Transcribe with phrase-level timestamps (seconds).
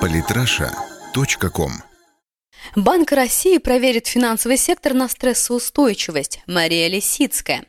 [0.00, 1.70] Политраша.ком
[2.74, 6.42] Банк России проверит финансовый сектор на стрессоустойчивость.
[6.46, 7.64] Мария Лисицкая.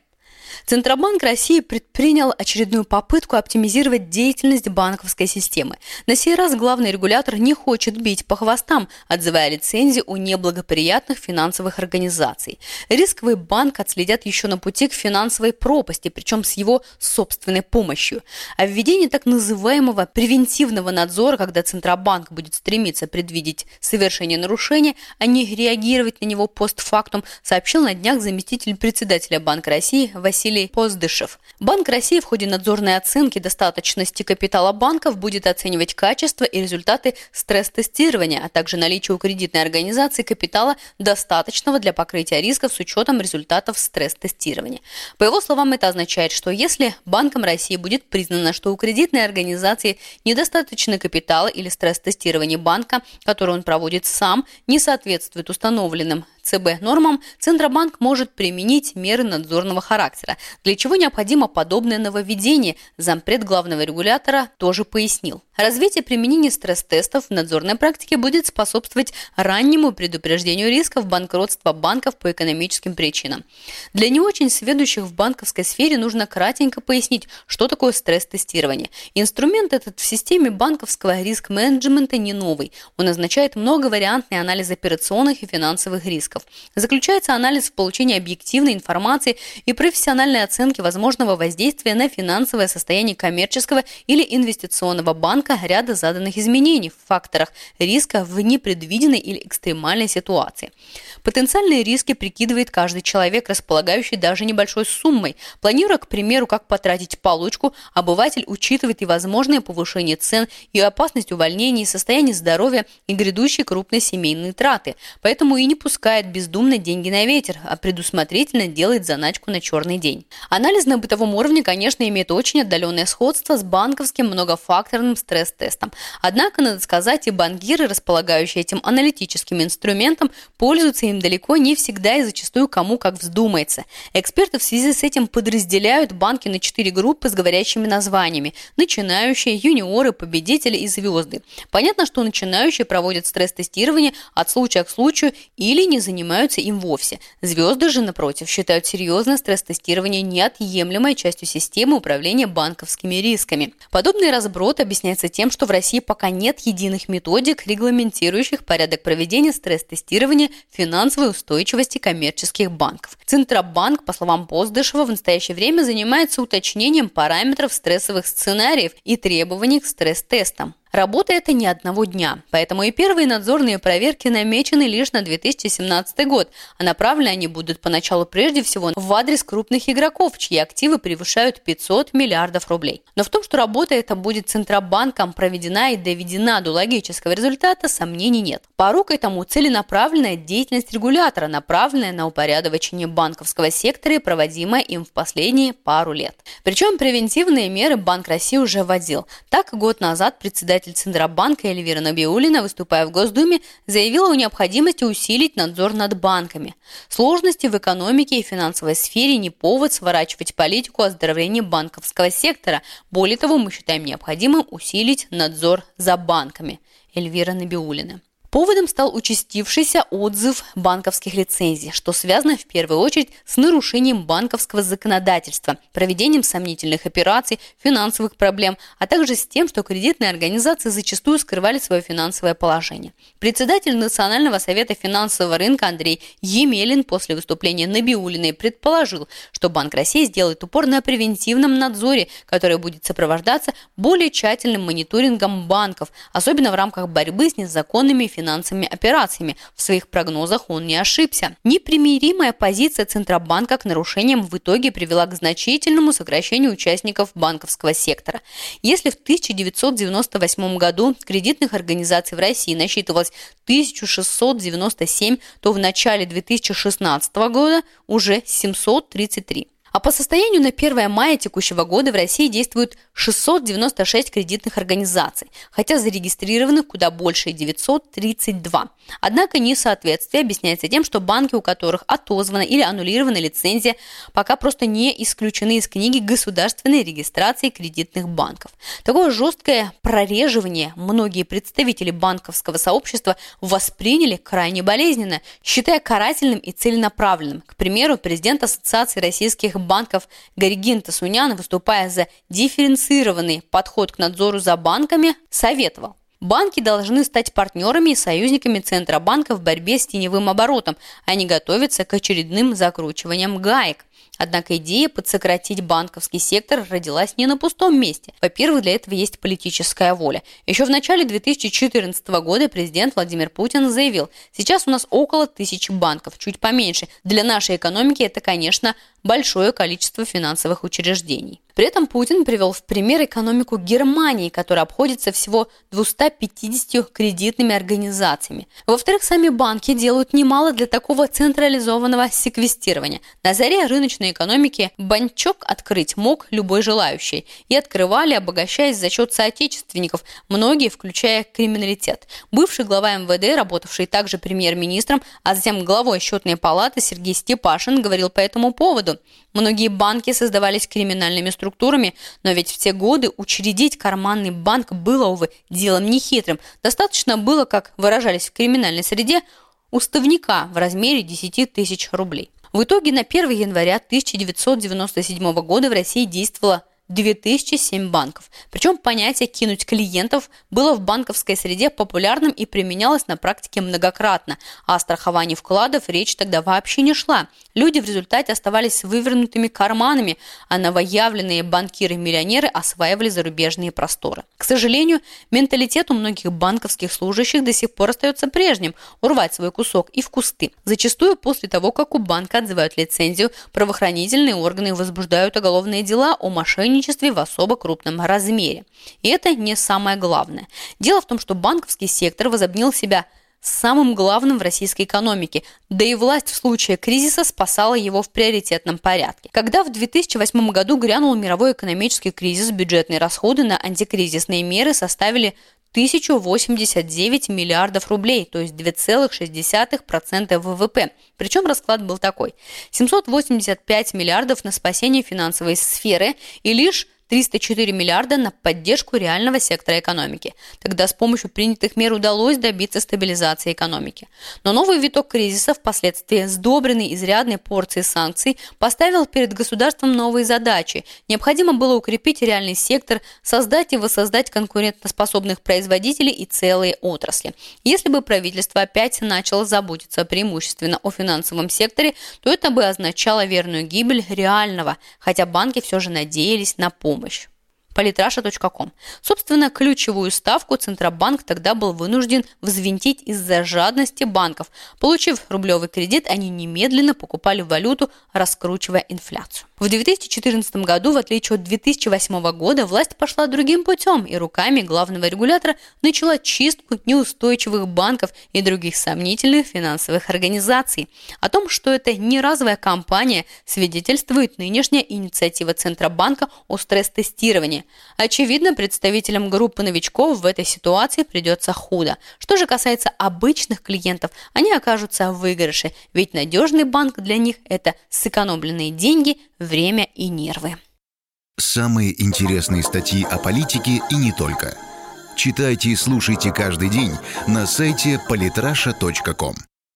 [0.66, 5.78] Центробанк России предпринял очередную попытку оптимизировать деятельность банковской системы.
[6.08, 11.80] На сей раз главный регулятор не хочет бить по хвостам, отзывая лицензии у неблагоприятных финансовых
[11.80, 12.60] организаций.
[12.90, 18.24] Рисковый банк отследят еще на пути к финансовой пропасти, причем с его собственной помощью.
[18.58, 25.46] А введение так называемого превентивного надзора, когда Центробанк будет стремиться предвидеть совершение нарушения, а не
[25.46, 31.38] реагировать на него постфактум, сообщил на днях заместитель председателя Банка России Василий Василий Поздышев.
[31.60, 38.42] Банк России в ходе надзорной оценки достаточности капитала банков будет оценивать качество и результаты стресс-тестирования,
[38.44, 44.80] а также наличие у кредитной организации капитала достаточного для покрытия рисков с учетом результатов стресс-тестирования.
[45.20, 50.00] По его словам, это означает, что если Банком России будет признано, что у кредитной организации
[50.26, 58.00] недостаточно капитала или стресс-тестирование банка, который он проводит сам, не соответствует установленным ЦБ нормам, Центробанк
[58.00, 65.44] может применить меры надзорного характера, для чего необходимо подобное нововведение, зампред главного регулятора тоже пояснил.
[65.58, 72.96] Развитие применения стресс-тестов в надзорной практике будет способствовать раннему предупреждению рисков банкротства банков по экономическим
[72.96, 73.44] причинам.
[73.94, 78.90] Для не очень сведущих в банковской сфере нужно кратенько пояснить, что такое стресс-тестирование.
[79.14, 82.72] Инструмент этот в системе банковского риск-менеджмента не новый.
[82.98, 86.31] Он означает многовариантный анализ операционных и финансовых рисков.
[86.76, 93.84] Заключается анализ в получении объективной информации и профессиональной оценки возможного воздействия на финансовое состояние коммерческого
[94.08, 100.72] или инвестиционного банка ряда заданных изменений в факторах риска в непредвиденной или экстремальной ситуации.
[101.24, 105.36] Потенциальные риски прикидывает каждый человек, располагающий даже небольшой суммой.
[105.60, 111.84] Планируя, к примеру, как потратить получку, обыватель учитывает и возможное повышение цен, и опасность увольнения,
[111.84, 114.96] и состояние здоровья, и грядущие крупные семейные траты.
[115.22, 120.26] Поэтому и не пускает бездумно деньги на ветер, а предусмотрительно делает заначку на черный день.
[120.50, 125.92] Анализ на бытовом уровне, конечно, имеет очень отдаленное сходство с банковским многофакторным стресс-тестом.
[126.22, 132.24] Однако, надо сказать, и банкиры, располагающие этим аналитическим инструментом, пользуются им далеко не всегда и
[132.24, 133.86] зачастую кому как вздумается.
[134.14, 140.12] Эксперты в связи с этим подразделяют банки на четыре группы с говорящими названиями– начинающие, юниоры,
[140.12, 141.42] победители и звезды.
[141.70, 146.11] Понятно, что начинающие проводят стресс-тестирование от случая к случаю или не занимаются
[146.62, 147.20] им вовсе.
[147.42, 153.74] Звезды же, напротив, считают серьезное стресс-тестирование неотъемлемой частью системы управления банковскими рисками.
[153.92, 160.50] Подобный разброд объясняется тем, что в России пока нет единых методик, регламентирующих порядок проведения стресс-тестирования
[160.70, 163.18] финансовой устойчивости коммерческих банков.
[163.26, 169.86] Центробанк, по словам Поздышева, в настоящее время занимается уточнением параметров стрессовых сценариев и требований к
[169.86, 170.76] стресс-тестам.
[170.92, 176.50] Работа это не одного дня, поэтому и первые надзорные проверки намечены лишь на 2017 год,
[176.78, 182.14] а направлены они будут поначалу прежде всего в адрес крупных игроков, чьи активы превышают 500
[182.14, 183.04] миллиардов рублей.
[183.16, 188.42] Но в том, что работа эта будет Центробанком проведена и доведена до логического результата, сомнений
[188.42, 188.64] нет.
[188.76, 195.72] Порукой тому целенаправленная деятельность регулятора, направленная на упорядочение банковского сектора и проводимая им в последние
[195.72, 196.36] пару лет.
[196.64, 199.26] Причем превентивные меры Банк России уже вводил.
[199.48, 205.56] Так, год назад председатель председатель Центробанка Эльвира Набиулина, выступая в Госдуме, заявила о необходимости усилить
[205.56, 206.76] надзор над банками.
[207.10, 212.82] Сложности в экономике и финансовой сфере не повод сворачивать политику оздоровления банковского сектора.
[213.12, 216.80] Более того, мы считаем необходимым усилить надзор за банками.
[217.14, 218.22] Эльвира Набиулина.
[218.52, 225.78] Поводом стал участившийся отзыв банковских лицензий, что связано в первую очередь с нарушением банковского законодательства,
[225.94, 232.02] проведением сомнительных операций, финансовых проблем, а также с тем, что кредитные организации зачастую скрывали свое
[232.02, 233.14] финансовое положение.
[233.40, 240.62] Председатель Национального совета финансового рынка Андрей Емелин после выступления Набиулиной предположил, что Банк России сделает
[240.62, 247.50] упор на превентивном надзоре, который будет сопровождаться более тщательным мониторингом банков, особенно в рамках борьбы
[247.50, 249.56] с незаконными финансовыми финансовыми операциями.
[249.76, 251.56] В своих прогнозах он не ошибся.
[251.64, 258.42] Непримиримая позиция Центробанка к нарушениям в итоге привела к значительному сокращению участников банковского сектора.
[258.82, 263.32] Если в 1998 году кредитных организаций в России насчитывалось
[263.66, 269.68] 1697, то в начале 2016 года уже 733.
[269.92, 276.00] А по состоянию на 1 мая текущего года в России действует 696 кредитных организаций, хотя
[276.00, 278.90] зарегистрированы куда больше 932.
[279.20, 283.96] Однако несоответствие объясняется тем, что банки, у которых отозвана или аннулирована лицензия,
[284.32, 288.72] пока просто не исключены из книги государственной регистрации кредитных банков.
[289.04, 297.62] Такое жесткое прореживание многие представители банковского сообщества восприняли крайне болезненно, считая карательным и целенаправленным.
[297.66, 304.78] К примеру, президент Ассоциации российских банков Гаригин Тасунян, выступая за дифференцированный подход к надзору за
[304.78, 310.98] банками, советовал Банки должны стать партнерами и союзниками Центробанка в борьбе с теневым оборотом,
[311.28, 314.06] а не готовиться к очередным закручиваниям гаек.
[314.38, 318.34] Однако идея подсократить банковский сектор родилась не на пустом месте.
[318.42, 320.42] Во-первых, для этого есть политическая воля.
[320.66, 326.40] Еще в начале 2014 года президент Владимир Путин заявил, сейчас у нас около тысячи банков,
[326.40, 327.08] чуть поменьше.
[327.24, 331.62] Для нашей экономики это, конечно, большое количество финансовых учреждений.
[331.76, 338.68] При этом Путин привел в пример экономику Германии, которая обходится всего 250 кредитными организациями.
[338.86, 343.22] Во-вторых, сами банки делают немало для такого централизованного секвестирования.
[343.44, 347.46] На заре рыночной экономики банчок открыть мог любой желающий.
[347.70, 352.28] И открывали, обогащаясь за счет соотечественников, многие, включая криминалитет.
[352.52, 358.40] Бывший глава МВД, работавший также премьер-министром, а затем главой счетной палаты Сергей Степашин говорил по
[358.40, 359.18] этому поводу.
[359.54, 365.50] Многие банки создавались криминальными структурами, но ведь в те годы учредить карманный банк было, увы,
[365.70, 366.60] делом нехитрым.
[366.84, 369.42] Достаточно было, как выражались в криминальной среде,
[369.92, 372.50] уставника в размере 10 тысяч рублей.
[372.74, 378.50] В итоге на 1 января 1997 года в России действовало 2007 банков.
[378.72, 384.96] Причем понятие «кинуть клиентов» было в банковской среде популярным и применялось на практике многократно, а
[384.96, 387.48] о страховании вкладов речь тогда вообще не шла.
[387.74, 390.38] Люди в результате оставались с вывернутыми карманами,
[390.70, 394.44] а новоявленные банкиры-миллионеры осваивали зарубежные просторы.
[394.58, 395.22] К сожалению,
[395.52, 400.30] менталитет у многих банковских служащих до сих пор остается прежним– урвать свой кусок и в
[400.30, 400.72] кусты.
[400.86, 407.01] Зачастую после того, как у банка отзывают лицензию, правоохранительные органы возбуждают уголовные дела о мошенничестве
[407.02, 408.86] сотрудничестве в особо крупном размере.
[409.22, 410.68] И это не самое главное.
[411.00, 413.26] Дело в том, что банковский сектор возобнил себя
[413.62, 418.98] самым главным в российской экономике, да и власть в случае кризиса спасала его в приоритетном
[418.98, 419.50] порядке.
[419.52, 425.56] Когда в 2008 году грянул мировой экономический кризис, бюджетные расходы на антикризисные меры составили
[425.92, 431.12] 1089 миллиардов рублей, то есть 2,6% ВВП.
[431.36, 432.56] Причем расклад был такой.
[432.92, 440.54] 785 миллиардов на спасение финансовой сферы и лишь 304 миллиарда на поддержку реального сектора экономики.
[440.80, 444.28] Тогда с помощью принятых мер удалось добиться стабилизации экономики.
[444.66, 451.06] Но новый виток кризиса, впоследствии сдобренный изрядной порцией санкций, поставил перед государством новые задачи.
[451.30, 457.54] Необходимо было укрепить реальный сектор, создать и воссоздать конкурентоспособных производителей и целые отрасли.
[457.86, 463.88] Если бы правительство опять начало заботиться преимущественно о финансовом секторе, то это бы означало верную
[463.88, 467.51] гибель реального, хотя банки все же надеялись на помощь помощь
[467.94, 468.92] политраша.ком.
[469.22, 474.68] Собственно, ключевую ставку Центробанк тогда был вынужден взвинтить из-за жадности банков.
[475.00, 479.68] Получив рублевый кредит, они немедленно покупали валюту, раскручивая инфляцию.
[479.82, 485.26] В 2014 году, в отличие от 2008 года, власть пошла другим путем и руками главного
[485.26, 491.10] регулятора начала чистку неустойчивых банков и других сомнительных финансовых организаций.
[491.40, 497.81] О том, что это не разовая кампания, свидетельствует нынешняя инициатива Центробанка о стресс-тестировании.
[498.18, 502.18] Очевидно, представителям группы новичков в этой ситуации придется худо.
[502.40, 507.96] Что же касается обычных клиентов, они окажутся в выигрыше, ведь надежный банк для них– это
[508.10, 510.78] сэкономленные деньги– время и нервы.
[511.58, 514.78] Самые интересные статьи о политике и не только.
[515.36, 517.14] Читайте и слушайте каждый день
[517.48, 519.56] на сайте polytrasha.com.